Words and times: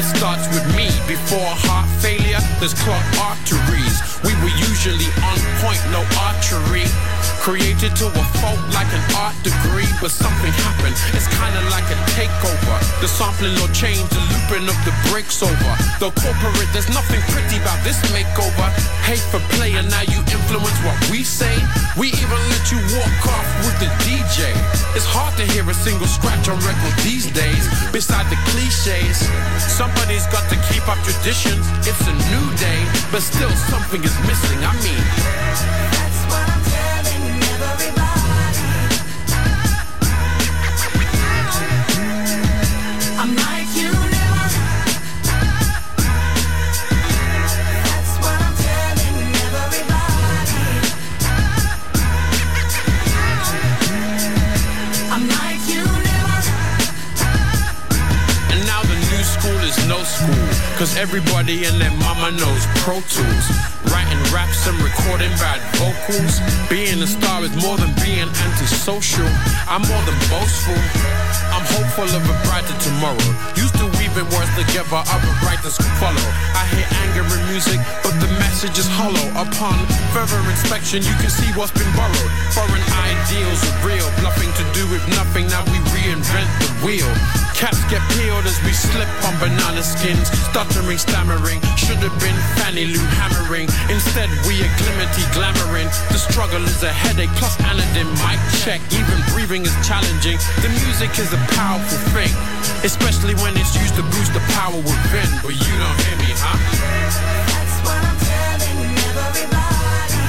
It 0.00 0.16
starts 0.16 0.48
with 0.56 0.64
me. 0.72 0.88
Before 1.04 1.44
heart 1.68 1.84
failure, 2.00 2.40
there's 2.56 2.72
clogged 2.72 3.12
arteries. 3.20 4.00
We 4.24 4.32
were 4.40 4.54
usually 4.56 5.12
on 5.28 5.36
point, 5.60 5.80
no 5.92 6.00
archery. 6.24 6.88
Created 7.40 7.96
to 7.96 8.04
a 8.04 8.24
fault 8.36 8.60
like 8.76 8.92
an 8.92 9.00
art 9.16 9.32
degree, 9.40 9.88
but 10.04 10.12
something 10.12 10.52
happened. 10.60 10.92
It's 11.16 11.24
kinda 11.40 11.64
like 11.72 11.88
a 11.88 11.96
takeover. 12.12 12.76
The 13.00 13.08
sampling 13.08 13.56
or 13.64 13.72
change, 13.72 14.04
the 14.12 14.20
looping 14.28 14.68
of 14.68 14.76
the 14.84 14.92
breaks 15.08 15.40
over. 15.42 15.72
The 16.04 16.12
corporate, 16.20 16.68
there's 16.76 16.92
nothing 16.92 17.22
pretty 17.32 17.56
about 17.56 17.80
this 17.82 17.96
makeover. 18.12 18.68
Hate 19.08 19.24
for 19.32 19.40
play, 19.56 19.72
and 19.80 19.88
now 19.88 20.04
you 20.12 20.20
influence 20.20 20.76
what 20.84 21.00
we 21.08 21.24
say. 21.24 21.56
We 21.96 22.12
even 22.12 22.40
let 22.52 22.68
you 22.68 22.76
walk 22.92 23.20
off 23.32 23.48
with 23.64 23.76
the 23.80 23.88
DJ. 24.04 24.52
It's 24.92 25.08
hard 25.08 25.32
to 25.40 25.44
hear 25.48 25.64
a 25.64 25.72
single 25.72 26.12
scratch 26.12 26.46
on 26.52 26.60
record 26.60 26.92
these 27.08 27.24
days. 27.32 27.64
Beside 27.90 28.28
the 28.28 28.36
cliches, 28.52 29.16
somebody's 29.64 30.26
got 30.28 30.44
to 30.52 30.56
keep 30.68 30.84
up 30.92 31.00
traditions. 31.08 31.64
It's 31.88 32.04
a 32.04 32.12
new 32.28 32.46
day, 32.60 32.84
but 33.10 33.22
still 33.22 33.54
something 33.72 34.04
is 34.04 34.16
missing. 34.28 34.60
I 34.60 34.76
mean. 34.84 36.09
Cause 60.80 60.96
everybody 60.96 61.66
and 61.68 61.76
their 61.76 61.92
mama 62.00 62.32
knows 62.40 62.64
Pro 62.80 63.04
Tools. 63.04 63.46
Writing 63.92 64.16
raps 64.32 64.64
and 64.64 64.80
recording 64.80 65.28
bad 65.36 65.60
vocals. 65.76 66.40
Being 66.72 66.96
a 67.04 67.06
star 67.06 67.44
is 67.44 67.52
more 67.60 67.76
than 67.76 67.92
being 68.00 68.24
antisocial. 68.24 69.28
I'm 69.68 69.84
more 69.84 70.00
than 70.08 70.16
boastful. 70.32 70.80
I'm 71.52 71.68
hopeful 71.76 72.08
of 72.08 72.24
a 72.24 72.36
brighter 72.48 72.72
tomorrow. 72.80 73.28
Used 73.60 73.76
to 73.76 73.92
weaving 74.10 74.30
words 74.34 74.50
together, 74.56 75.02
other 75.06 75.32
writers 75.46 75.76
follow. 75.98 76.28
I 76.54 76.66
hear 76.74 76.86
anger 77.06 77.24
in 77.26 77.42
music, 77.50 77.78
but 78.02 78.14
the 78.18 78.28
message 78.38 78.78
is 78.78 78.86
hollow. 78.86 79.22
Upon 79.38 79.78
further 80.10 80.38
inspection, 80.50 81.02
you 81.02 81.14
can 81.22 81.30
see 81.30 81.46
what's 81.54 81.72
been 81.72 81.90
borrowed. 81.94 82.32
Foreign 82.54 82.82
ideals 83.06 83.60
are 83.62 83.86
real, 83.86 84.06
bluffing 84.20 84.50
to 84.58 84.64
do 84.74 84.86
with 84.90 85.02
nothing. 85.14 85.46
Now 85.46 85.62
we 85.70 85.78
reinvent 85.94 86.48
the 86.58 86.70
wheel. 86.86 87.10
Caps 87.54 87.82
get 87.92 88.00
peeled 88.16 88.46
as 88.48 88.56
we 88.64 88.72
slip 88.72 89.08
on 89.28 89.36
banana 89.36 89.82
skins. 89.82 90.32
Stuttering, 90.48 90.96
stammering, 90.96 91.60
should 91.76 92.00
have 92.00 92.16
been 92.16 92.36
Fanny 92.56 92.88
Lou 92.88 93.04
hammering. 93.20 93.68
Instead, 93.92 94.32
we 94.48 94.64
are 94.64 94.72
glimmerty 94.80 95.24
glamoring. 95.36 95.92
The 96.08 96.18
struggle 96.18 96.62
is 96.64 96.82
a 96.82 96.88
headache, 96.88 97.30
plus 97.36 97.54
anodine. 97.68 98.08
Mic 98.24 98.40
check, 98.64 98.80
even 98.96 99.18
breathing 99.36 99.62
is 99.68 99.76
challenging. 99.84 100.40
The 100.64 100.72
music 100.82 101.12
is 101.20 101.36
a 101.36 101.40
powerful 101.52 102.00
thing, 102.16 102.32
especially 102.80 103.36
when 103.44 103.52
it's 103.60 103.76
used 103.76 103.99
to 104.00 104.06
boost 104.16 104.32
the 104.32 104.40
power 104.56 104.76
within. 104.76 105.28
But 105.42 105.52
you 105.52 105.74
don't 105.76 106.00
hear 106.04 106.16
me, 106.24 106.32
huh? 106.40 106.56
That's 107.52 107.76
what 107.84 108.00
I'm 108.00 108.16
telling 108.16 108.96
everybody. 109.12 110.24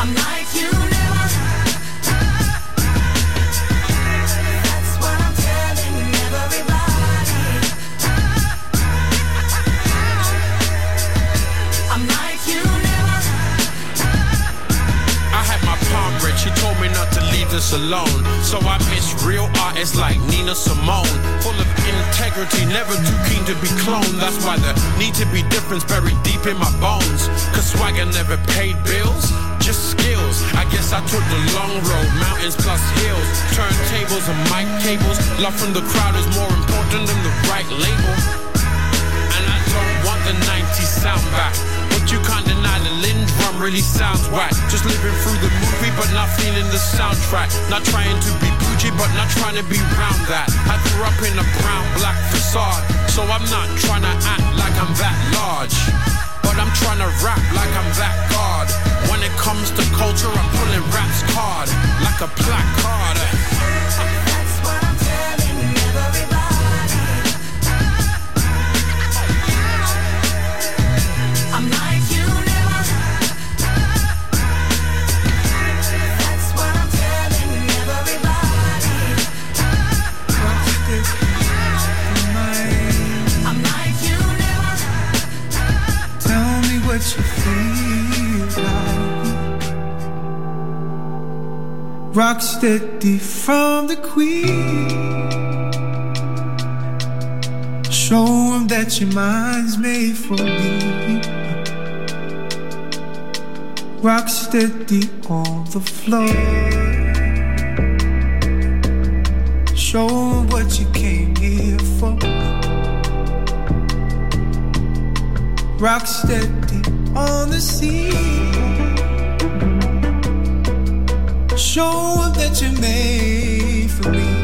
I'm 0.00 0.10
like 0.12 0.48
you 0.52 0.68
never. 0.68 1.26
That's 4.66 4.92
what 5.00 5.16
I'm 5.26 5.34
telling 5.46 6.04
everybody. 6.28 7.40
I'm 11.92 12.04
like 12.12 12.42
you 12.50 12.60
never. 12.60 13.18
I 15.32 15.42
had 15.48 15.60
my 15.64 15.76
palm 15.88 16.12
read. 16.20 16.36
She 16.36 16.50
told 16.60 16.76
me 16.80 16.88
not 16.88 17.08
to 17.12 17.20
leave 17.32 17.48
this 17.50 17.72
alone. 17.72 18.20
So 18.42 18.58
I 18.60 18.83
miss 19.84 19.96
like 20.00 20.20
Nina 20.32 20.54
Simone. 20.54 21.16
Full 21.44 21.52
of 21.60 21.68
integrity, 21.84 22.64
never 22.72 22.96
too 22.96 23.18
keen 23.28 23.44
to 23.44 23.54
be 23.60 23.68
cloned. 23.84 24.16
That's 24.16 24.40
why 24.40 24.56
the 24.56 24.72
need 24.96 25.12
to 25.20 25.26
be 25.28 25.44
difference 25.52 25.84
buried 25.84 26.16
deep 26.24 26.46
in 26.48 26.56
my 26.56 26.72
bones. 26.80 27.28
Cause 27.52 27.68
swagger 27.76 28.06
never 28.06 28.36
paid 28.56 28.80
bills 28.84 29.28
just 29.60 29.92
skills. 29.92 30.40
I 30.56 30.64
guess 30.72 30.92
I 30.92 31.00
took 31.12 31.24
the 31.28 31.40
long 31.56 31.74
road, 31.84 32.08
mountains 32.20 32.56
plus 32.56 32.80
hills, 33.00 33.28
turntables 33.52 34.24
and 34.24 34.40
mic 34.48 34.68
cables. 34.80 35.20
Love 35.36 35.56
from 35.56 35.72
the 35.76 35.84
crowd 35.92 36.16
is 36.16 36.28
more 36.32 36.48
important 36.48 37.04
than 37.04 37.20
the 37.20 37.34
right 37.52 37.68
label. 37.68 38.14
And 39.36 39.44
I 39.44 39.58
don't 39.68 39.94
want 40.08 40.20
the 40.24 40.36
90s 40.48 40.92
sound 41.04 41.24
back. 41.36 41.52
But 41.92 42.08
you 42.12 42.20
can't 42.24 42.44
deny 42.44 42.78
the 42.80 42.92
LinnDrum 43.04 43.60
really 43.60 43.84
sounds 43.84 44.24
whack. 44.32 44.52
Just 44.72 44.84
living 44.84 45.16
through 45.24 45.40
the 45.44 45.52
movie, 45.60 45.92
but 45.96 46.08
not 46.16 46.28
feeling 46.40 46.68
the 46.72 46.80
soundtrack. 46.80 47.48
Not 47.68 47.84
trying 47.84 48.20
to 48.20 48.32
be 48.40 48.63
bougie, 48.74 48.90
but 48.96 49.08
not 49.14 49.28
trying 49.30 49.56
to 49.56 49.62
be 49.64 49.78
round 49.98 50.20
that. 50.26 50.50
I 50.66 50.76
grew 50.90 51.04
up 51.06 51.18
in 51.22 51.34
a 51.38 51.46
brown 51.62 51.86
black 51.98 52.18
facade, 52.30 52.82
so 53.10 53.22
I'm 53.22 53.44
not 53.50 53.68
trying 53.78 54.02
to 54.02 54.14
act 54.26 54.46
like 54.58 54.74
I'm 54.74 54.92
that 54.98 55.16
large. 55.34 55.76
But 56.42 56.58
I'm 56.58 56.72
trying 56.74 56.98
to 56.98 57.10
rap 57.22 57.40
like 57.54 57.70
I'm 57.70 57.90
that 57.98 58.16
god. 58.30 58.66
When 59.10 59.22
it 59.22 59.32
comes 59.38 59.70
to 59.70 59.82
culture, 59.94 60.30
I'm 60.30 60.50
pulling 60.58 60.84
raps 60.90 61.22
card 61.32 61.68
like 62.02 62.20
a 62.20 62.28
placard. 62.42 64.33
Rock 92.14 92.40
steady 92.40 93.18
from 93.18 93.88
the 93.88 93.96
queen. 93.96 94.88
Show 97.90 98.64
that 98.68 99.00
your 99.00 99.12
mind's 99.12 99.76
made 99.78 100.16
for 100.16 100.36
me. 100.36 101.20
Rock 104.00 104.28
steady 104.28 105.10
on 105.28 105.64
the 105.72 105.80
floor. 105.80 106.28
Show 109.74 110.06
what 110.52 110.78
you 110.78 110.86
came 110.92 111.34
here 111.34 111.78
for. 111.98 112.16
Rock 115.78 116.06
steady 116.06 116.80
on 117.16 117.50
the 117.50 117.60
sea. 117.60 118.73
Show 121.74 122.30
that 122.36 122.62
you 122.62 122.70
made 122.80 123.90
for 123.90 124.08
me. 124.12 124.43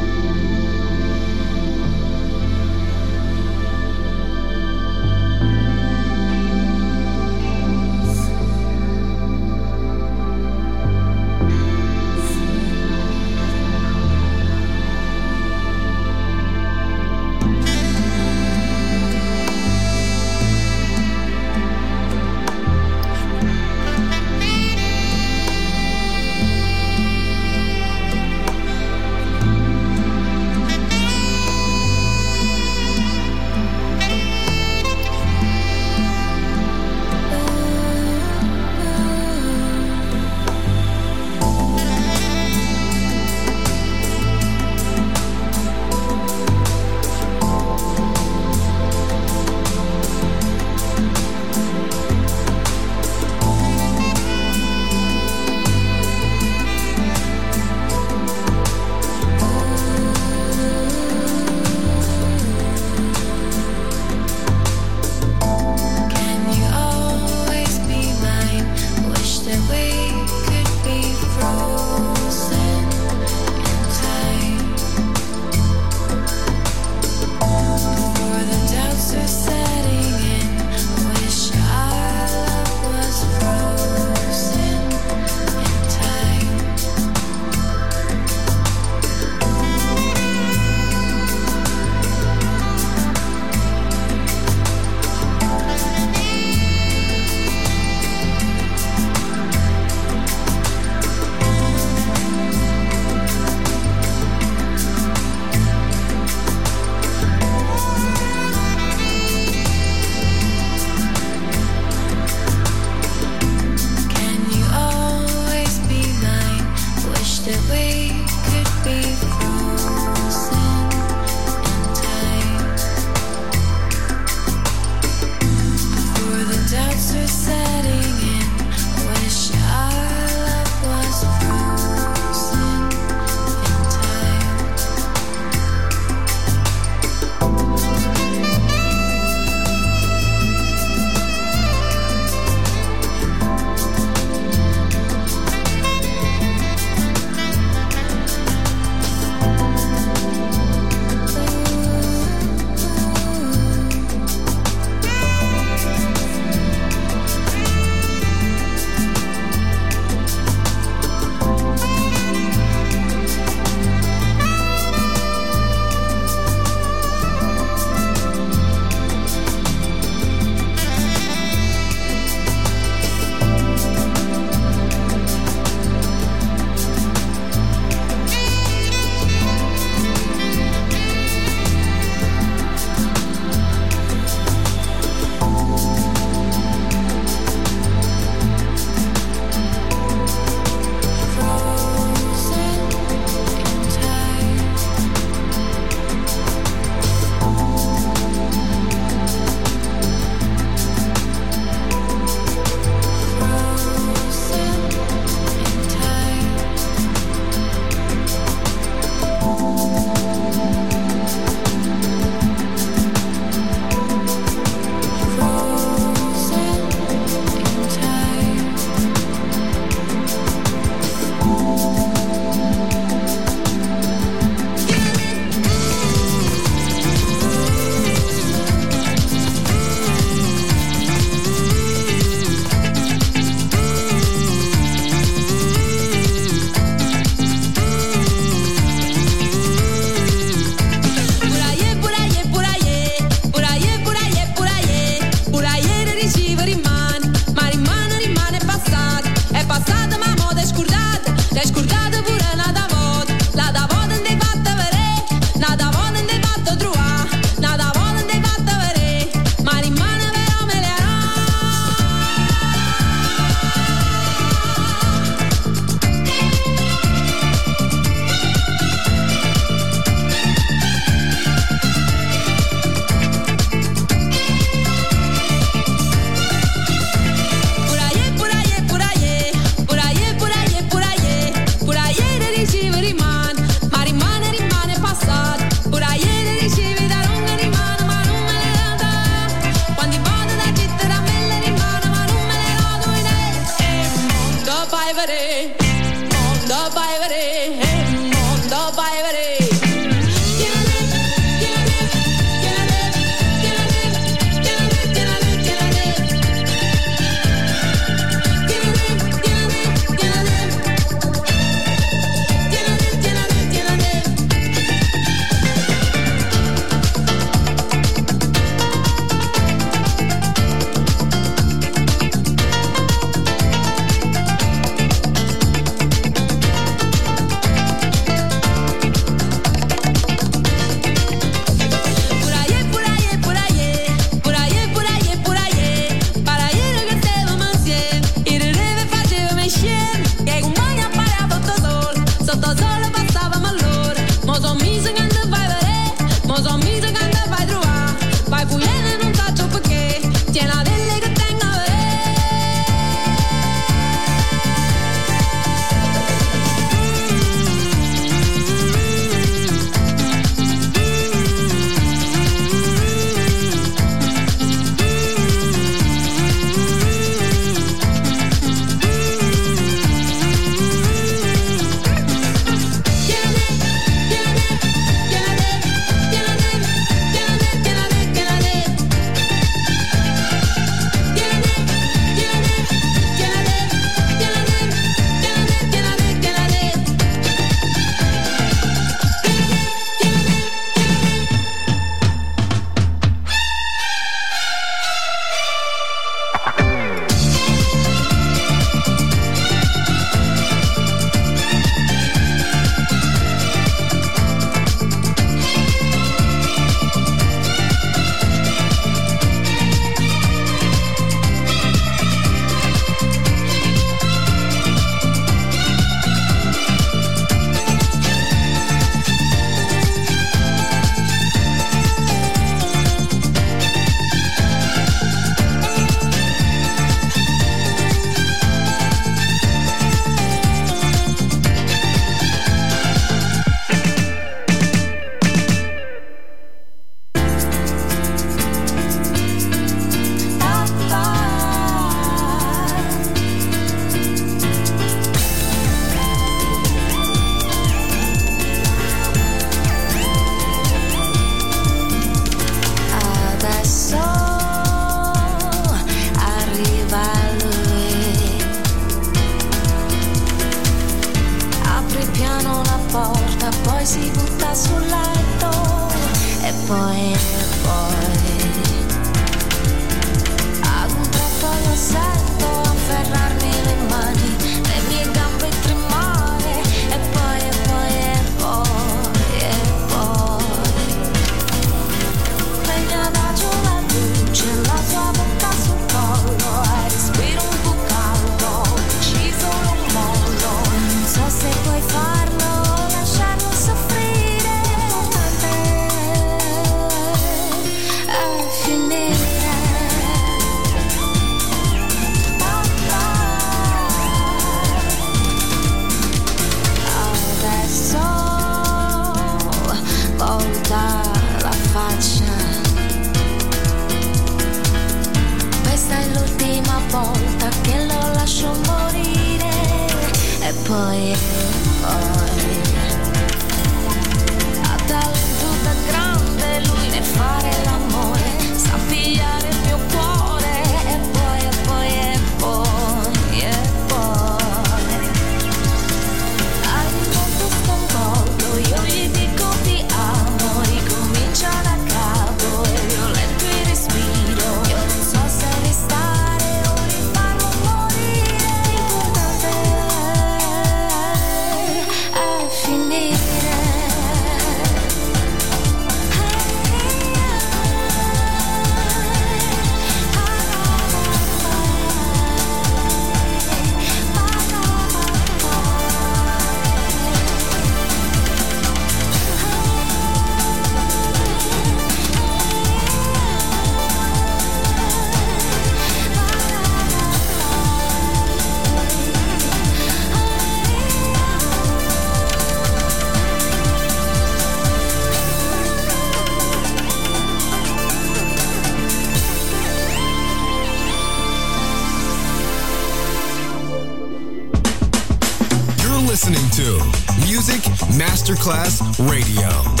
Masterclass 598.61 599.01
Radio, 599.17 600.00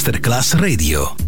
Masterclass 0.00 0.54
Radio. 0.54 1.19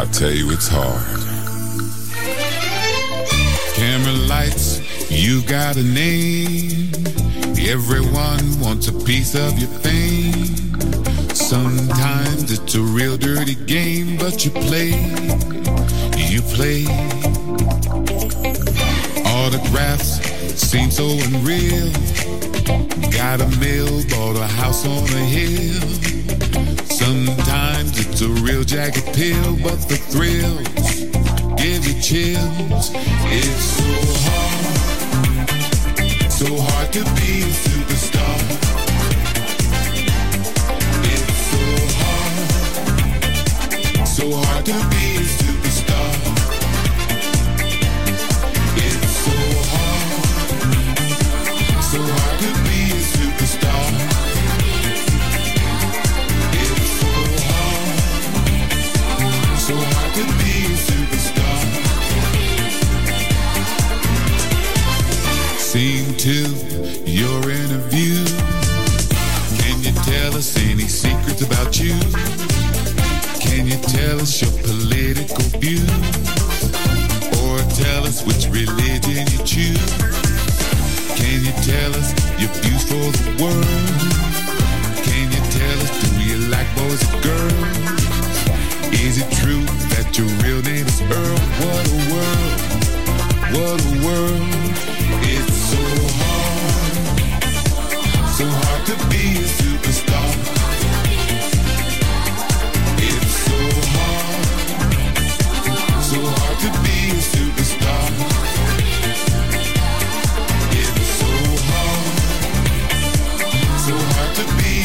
I 0.00 0.06
tell 0.06 0.30
you, 0.30 0.50
it's 0.50 0.66
hard. 0.66 1.20
Camera 3.74 4.14
lights, 4.28 4.80
you 5.10 5.42
got 5.42 5.76
a 5.76 5.82
name. 5.82 6.88
Everyone 7.68 8.60
wants 8.60 8.88
a 8.88 8.94
piece 9.04 9.34
of 9.34 9.58
your 9.58 9.68
fame. 9.68 10.46
Sometimes 11.34 12.50
it's 12.50 12.74
a 12.76 12.80
real 12.80 13.18
dirty 13.18 13.54
game, 13.66 14.16
but 14.16 14.42
you 14.42 14.50
play, 14.52 14.92
you 16.16 16.40
play. 16.56 16.86
Autographs 19.26 20.22
seem 20.58 20.90
so 20.90 21.10
unreal. 21.28 21.92
Got 23.12 23.42
a 23.42 23.48
mill, 23.60 24.02
bought 24.08 24.36
a 24.36 24.46
house 24.46 24.86
on 24.86 25.04
a 25.04 25.24
hill. 25.36 26.19
The 28.20 28.28
real 28.44 28.64
jacket, 28.64 29.06
pill, 29.14 29.56
but 29.62 29.88
the 29.88 29.96
thrills 29.96 31.04
give 31.56 31.86
you 31.86 31.94
chills. 32.02 32.90
It's 33.32 33.64
so 33.64 33.84
hard, 34.28 35.50
so 36.30 36.60
hard 36.60 36.92
to 36.92 37.02
be 37.16 37.40
a 37.40 37.50
superstar. 37.64 38.36
It's 41.02 41.32
so 41.48 41.64
hard, 41.96 42.36
so 44.06 44.30
hard 44.32 44.66
to 44.66 44.72
be 44.90 45.16
a 45.16 45.20
superstar. 45.20 45.49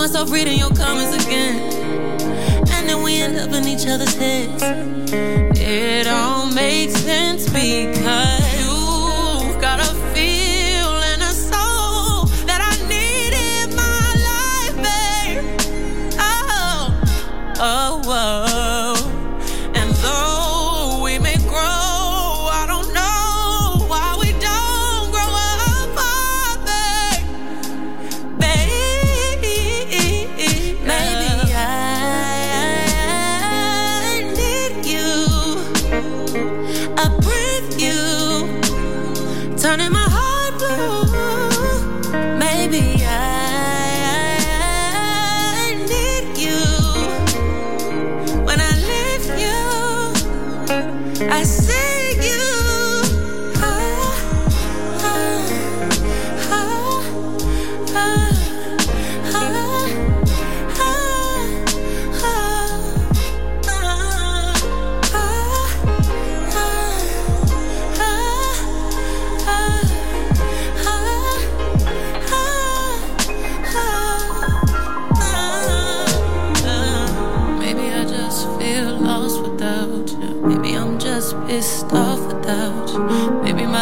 Myself 0.00 0.32
reading 0.32 0.58
your 0.58 0.70
comments 0.70 1.26
again. 1.26 1.60
And 2.72 2.88
then 2.88 3.02
we 3.02 3.20
end 3.20 3.36
up 3.36 3.52
in 3.52 3.68
each 3.68 3.86
other's 3.86 4.14
heads. 4.14 4.62
It 5.60 6.06
all 6.06 6.46
makes 6.46 6.94
sense 6.94 7.44
because 7.44 8.40
you 8.56 9.60
got 9.60 9.78
a 9.78 9.92
feel 10.14 10.90
and 11.12 11.20
a 11.20 11.32
soul 11.34 12.24
that 12.46 12.62
I 12.62 12.76
need 12.88 13.34
in 13.34 13.76
my 13.76 14.06
life, 14.30 14.76
babe. 14.82 15.44
Oh, 16.18 17.02
oh, 17.58 18.02
oh. 18.06 18.49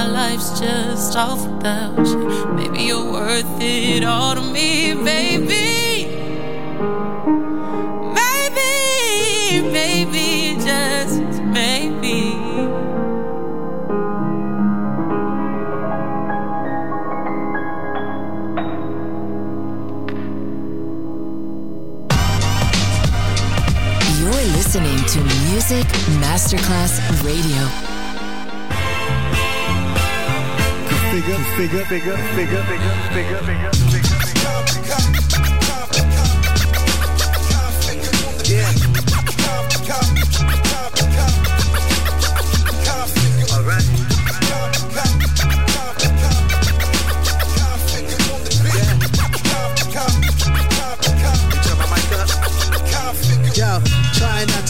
life's 0.08 0.58
just 0.58 1.16
off 1.16 1.46
without 1.46 2.06
you. 2.06 2.54
Maybe 2.54 2.84
you're 2.84 3.12
worth 3.12 3.60
it 3.60 4.04
all 4.04 4.34
to 4.34 4.40
me, 4.40 4.94
baby. 4.94 6.06
Maybe, 8.14 9.62
maybe, 9.70 10.54
just 10.64 11.42
maybe. 11.42 12.36
You're 24.18 24.44
listening 24.56 24.98
to 25.06 25.20
Music 25.50 25.86
Masterclass 26.20 27.00
Radio 27.24 27.87
figure, 31.28 31.84
figure, 31.84 31.84
figure, 31.84 32.16
figure, 32.36 32.62
figure, 33.12 33.42
figure, 33.42 33.72
figure, 33.72 34.07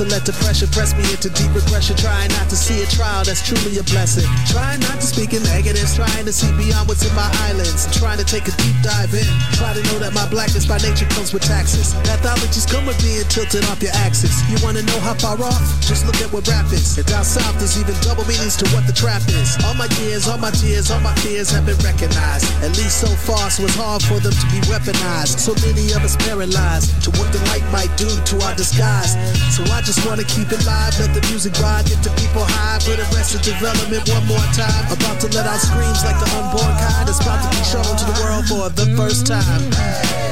let 0.08 0.24
the 0.24 0.32
pressure 0.40 0.66
press 0.72 0.96
me 0.96 1.04
into 1.12 1.28
deep 1.30 1.52
regression. 1.54 1.96
Trying 1.96 2.32
not 2.32 2.48
to 2.48 2.56
see 2.56 2.82
a 2.82 2.88
trial 2.88 3.24
that's 3.24 3.44
truly 3.44 3.78
a 3.78 3.84
blessing. 3.84 4.26
Trying 4.48 4.80
not 4.80 5.00
to 5.00 5.06
speak 5.06 5.36
in 5.36 5.42
negatives. 5.44 5.94
Trying 5.96 6.24
to 6.24 6.32
see 6.32 6.50
beyond 6.56 6.88
what's 6.88 7.04
in 7.04 7.14
my 7.14 7.28
islands. 7.48 7.84
Trying 7.92 8.18
to 8.18 8.26
take 8.26 8.48
a 8.48 8.54
deep 8.56 8.76
dive 8.82 9.12
in. 9.12 9.28
Try 9.60 9.76
to 9.76 9.82
know 9.92 9.98
that 10.00 10.12
my 10.16 10.24
blackness 10.28 10.64
by 10.64 10.78
nature 10.80 11.06
comes 11.12 11.32
with 11.32 11.44
taxes. 11.44 11.94
Pathologies 12.08 12.64
come 12.64 12.86
with 12.88 12.98
being 13.04 13.24
tilted 13.28 13.64
off 13.68 13.82
your 13.84 13.94
axis. 14.06 14.32
You 14.48 14.56
wanna 14.64 14.82
know 14.82 15.00
how 15.04 15.14
far 15.14 15.36
off? 15.44 15.62
Just 15.84 16.06
look 16.08 16.16
at 16.24 16.32
what 16.32 16.48
rap 16.48 16.72
is. 16.72 16.96
And 16.96 17.06
down 17.06 17.24
south, 17.24 17.58
there's 17.60 17.76
even 17.76 17.94
double 18.00 18.24
meanings 18.24 18.56
to 18.62 18.66
what 18.72 18.86
the 18.86 18.96
trap 18.96 19.22
is. 19.28 19.60
All 19.68 19.74
my 19.74 19.88
years, 20.00 20.28
all 20.28 20.38
my 20.38 20.50
tears, 20.50 20.90
all 20.90 21.00
my 21.00 21.14
fears 21.20 21.50
have 21.50 21.66
been 21.66 21.78
recognized. 21.84 22.48
At 22.64 22.72
least 22.80 23.00
so 23.04 23.10
far, 23.28 23.50
so 23.50 23.64
it's 23.64 23.76
hard 23.76 24.02
for 24.02 24.18
them 24.20 24.32
to 24.32 24.46
be 24.48 24.60
weaponized. 24.70 25.36
So 25.38 25.52
many 25.66 25.92
of 25.92 26.00
us 26.02 26.16
paralyzed 26.24 26.96
to 27.04 27.10
what 27.20 27.28
the 27.32 27.40
light 27.52 27.66
might 27.70 27.92
do 28.00 28.08
to 28.08 28.34
our 28.46 28.54
disguise. 28.54 29.12
So 29.54 29.62
I 29.68 29.82
just 29.82 29.97
wanna 30.06 30.24
keep 30.24 30.52
it 30.52 30.62
live, 30.66 30.92
let 31.00 31.14
the 31.14 31.22
music 31.32 31.54
ride, 31.58 31.86
get 31.86 32.02
the 32.02 32.12
people 32.20 32.44
high 32.44 32.78
for 32.78 32.94
the 32.94 33.06
rest 33.16 33.34
of 33.34 33.42
development 33.42 34.04
one 34.08 34.26
more 34.26 34.48
time. 34.52 34.84
About 34.92 35.18
to 35.24 35.28
let 35.32 35.46
out 35.46 35.60
screams 35.60 36.04
like 36.04 36.18
the 36.20 36.28
unborn 36.38 36.74
kind. 36.76 37.08
It's 37.08 37.20
about 37.20 37.40
to 37.42 37.50
be 37.50 37.62
shown 37.64 37.86
to 37.86 38.04
the 38.04 38.16
world 38.20 38.44
for 38.46 38.68
the 38.70 38.86
first 38.94 39.26
time. 39.26 39.62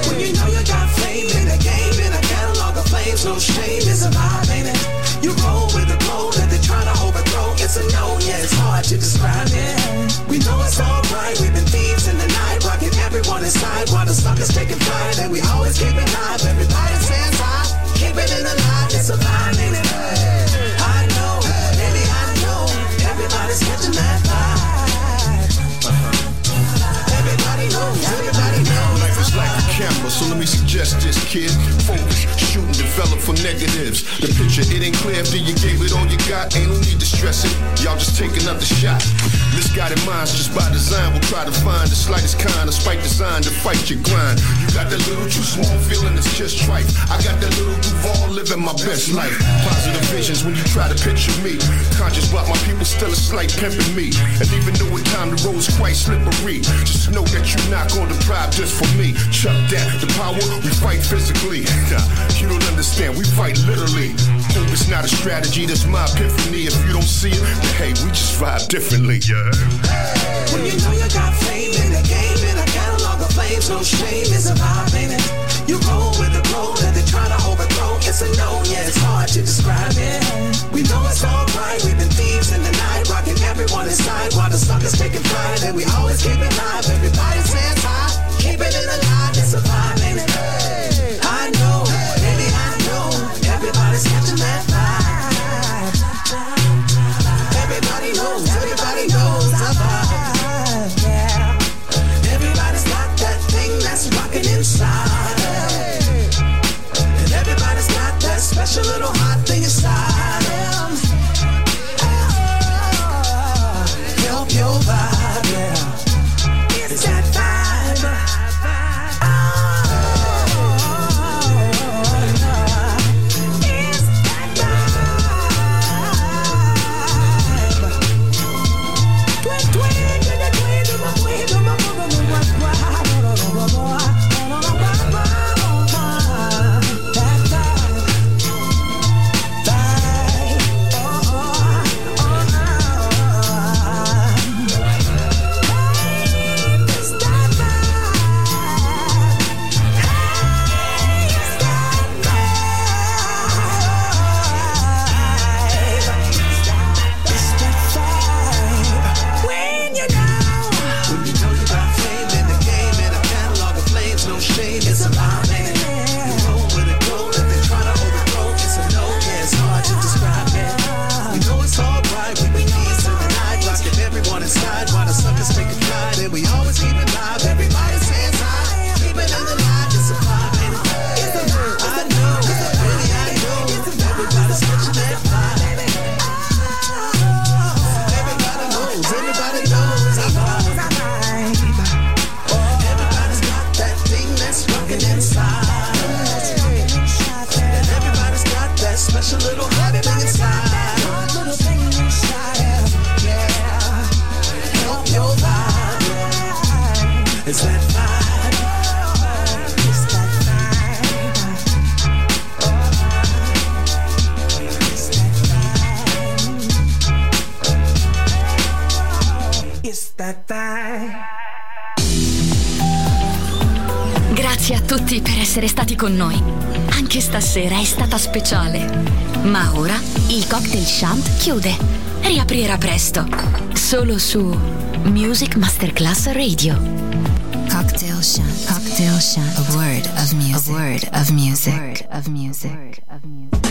When 0.06 0.20
you 0.20 0.36
know 0.36 0.48
you 0.52 0.62
got 0.66 0.86
fame 1.00 1.30
in 1.40 1.46
the 1.48 1.58
game, 1.58 1.96
in 1.98 2.12
a 2.12 2.22
catalog 2.28 2.76
of 2.76 2.86
flames, 2.86 3.24
no 3.24 3.38
shame 3.38 3.82
is 3.86 4.04
a 4.04 4.10
vibe, 4.10 4.50
ain't 4.52 4.68
it? 4.68 4.80
You 5.24 5.32
roll 5.42 5.66
with 5.72 5.88
the 5.88 5.98
glow 6.04 6.30
that 6.36 6.46
they're 6.52 6.62
trying 6.62 6.86
to 6.86 6.96
overthrow. 7.02 7.56
It's 7.58 7.80
a 7.80 7.84
no, 7.96 8.20
yeah, 8.22 8.44
it's 8.44 8.54
hard 8.54 8.84
to 8.92 8.96
describe 8.96 9.48
it. 9.50 9.76
We 10.28 10.38
know 10.44 10.60
it's 10.62 10.78
alright, 10.78 11.34
we've 11.40 11.54
been 11.54 11.66
thieves 11.66 12.06
in 12.06 12.18
the 12.18 12.28
night, 12.28 12.62
rocking 12.62 12.94
everyone 13.02 13.42
inside 13.42 13.88
while 13.90 14.06
the 14.06 14.14
suckers 14.14 14.52
taking 14.52 14.78
flight, 14.78 15.18
and 15.18 15.32
we 15.32 15.40
always 15.54 15.78
keep 15.78 15.96
it 15.96 16.08
live. 16.12 16.44
Everybody 16.44 16.96
Ain't 36.54 36.68
no 36.68 36.78
need 36.78 37.00
to 37.00 37.06
stress 37.06 37.44
it. 37.44 37.82
Y'all 37.82 37.96
just 37.96 38.16
take 38.16 38.30
another 38.40 38.64
shot. 38.64 39.02
Misguided 39.56 40.04
minds, 40.04 40.36
just 40.36 40.52
by 40.52 40.68
design, 40.68 41.12
will 41.12 41.24
try 41.32 41.44
to 41.44 41.52
find 41.64 41.88
the 41.88 41.96
slightest 41.96 42.38
kind 42.38 42.68
of 42.68 42.74
spike 42.74 43.00
design 43.00 43.40
to 43.40 43.48
fight 43.48 43.88
your 43.88 44.00
grind. 44.04 44.36
You 44.60 44.68
got 44.76 44.92
that 44.92 45.00
little 45.08 45.24
too 45.24 45.40
small 45.40 45.72
feeling, 45.88 46.12
it's 46.12 46.36
just 46.36 46.60
tripe. 46.60 46.84
I 47.08 47.16
got 47.24 47.40
that 47.40 47.52
little 47.56 47.76
Duval 47.80 48.36
living 48.36 48.60
my 48.60 48.76
best 48.84 49.16
life. 49.16 49.32
Positive 49.64 50.04
visions 50.12 50.44
when 50.44 50.54
you 50.54 50.64
try 50.76 50.92
to 50.92 50.98
picture 51.00 51.32
me. 51.40 51.56
Conscious 51.96 52.28
about 52.28 52.52
my 52.52 52.56
people, 52.68 52.84
still 52.84 53.08
a 53.08 53.16
slight 53.16 53.48
pimping 53.56 53.96
me. 53.96 54.12
And 54.36 54.48
even 54.52 54.76
though 54.76 54.92
at 54.92 55.04
time 55.16 55.32
the 55.32 55.40
road's 55.40 55.72
quite 55.80 55.96
slippery, 55.96 56.60
just 56.84 57.08
know 57.16 57.24
that 57.32 57.48
you're 57.48 57.70
not 57.72 57.88
gonna 57.96 58.12
deprive 58.12 58.52
just 58.52 58.76
for 58.76 58.88
me. 59.00 59.16
Chuck 59.32 59.56
that, 59.72 59.88
the 60.04 60.08
power, 60.20 60.36
we 60.60 60.68
fight 60.84 61.00
physically. 61.00 61.64
Nah, 61.88 62.04
you 62.36 62.44
don't 62.44 62.64
understand, 62.68 63.16
we 63.16 63.24
fight 63.24 63.56
literally. 63.64 64.12
Hope 64.52 64.68
it's 64.68 64.88
not 64.88 65.04
a 65.04 65.08
strategy, 65.08 65.64
that's 65.64 65.88
my 65.88 66.04
epiphany. 66.12 66.68
If 66.68 66.76
you 66.84 66.92
don't 66.92 67.08
see 67.08 67.32
it, 67.32 67.40
then 67.40 67.74
hey, 67.80 67.92
we 68.04 68.12
just 68.12 68.36
vibe 68.36 68.68
differently, 68.68 69.20
yeah. 69.24 69.45
When 69.46 70.66
you 70.66 70.74
know 70.82 70.90
you 70.90 71.06
got 71.14 71.30
fame 71.46 71.70
in 71.70 71.94
the 71.94 72.02
game, 72.02 72.40
in 72.50 72.58
a 72.58 72.66
catalog 72.66 73.22
of 73.22 73.30
flames, 73.30 73.70
no 73.70 73.78
shame 73.82 74.26
is 74.26 74.50
a 74.50 74.54
vibe, 74.54 74.94
ain't 74.98 75.14
it? 75.14 75.22
You 75.70 75.78
roll 75.86 76.10
with 76.18 76.34
the 76.34 76.42
glow 76.50 76.74
that 76.82 76.98
they 76.98 77.06
try 77.06 77.28
to 77.30 77.38
overthrow. 77.46 77.94
It's 78.02 78.22
a 78.22 78.28
no, 78.34 78.62
yeah, 78.66 78.90
it's 78.90 78.98
hard 78.98 79.28
to 79.38 79.40
describe 79.46 79.94
it. 79.94 80.18
We 80.74 80.82
know 80.90 80.98
it's 81.06 81.22
alright, 81.22 81.78
we've 81.86 81.94
been 81.94 82.10
thieves 82.10 82.50
in 82.50 82.62
the 82.62 82.72
night, 82.74 83.06
rocking 83.08 83.38
everyone 83.46 83.86
inside 83.86 84.34
while 84.34 84.50
the 84.50 84.58
suckers 84.58 84.98
taking 84.98 85.22
flight, 85.22 85.62
and 85.62 85.76
we 85.76 85.84
always 85.94 86.18
keep 86.22 86.42
it 86.42 86.54
live. 86.58 86.90
Everybody 86.90 87.40
says 87.46 87.78
hi, 87.86 88.10
keep 88.42 88.58
it 88.58 88.74
in 88.74 88.82
light, 88.82 89.38
it's 89.38 89.54
a 89.54 89.62
vibe, 89.62 90.02
ain't 90.02 90.26
it? 90.26 90.65
Special 108.66 108.92
little 108.92 109.25
chiude. 231.46 231.76
Riaprirà 232.22 232.76
presto. 232.76 233.24
Solo 233.72 234.18
su 234.18 234.40
Music 235.04 235.54
Masterclass 235.54 236.32
Radio. 236.32 236.76
Cocktail 237.68 238.20
Shant. 238.20 238.66
Cocktail 238.66 239.20
Shant. 239.20 239.56
A 239.56 239.76
word 239.76 240.06
of 240.16 240.32
music. 240.32 240.68
A 240.68 240.72
word 240.72 241.08
of 241.12 241.30
music. 241.30 241.72
A 241.72 241.78
word 241.78 242.06
of 242.10 242.26
music. 242.26 242.85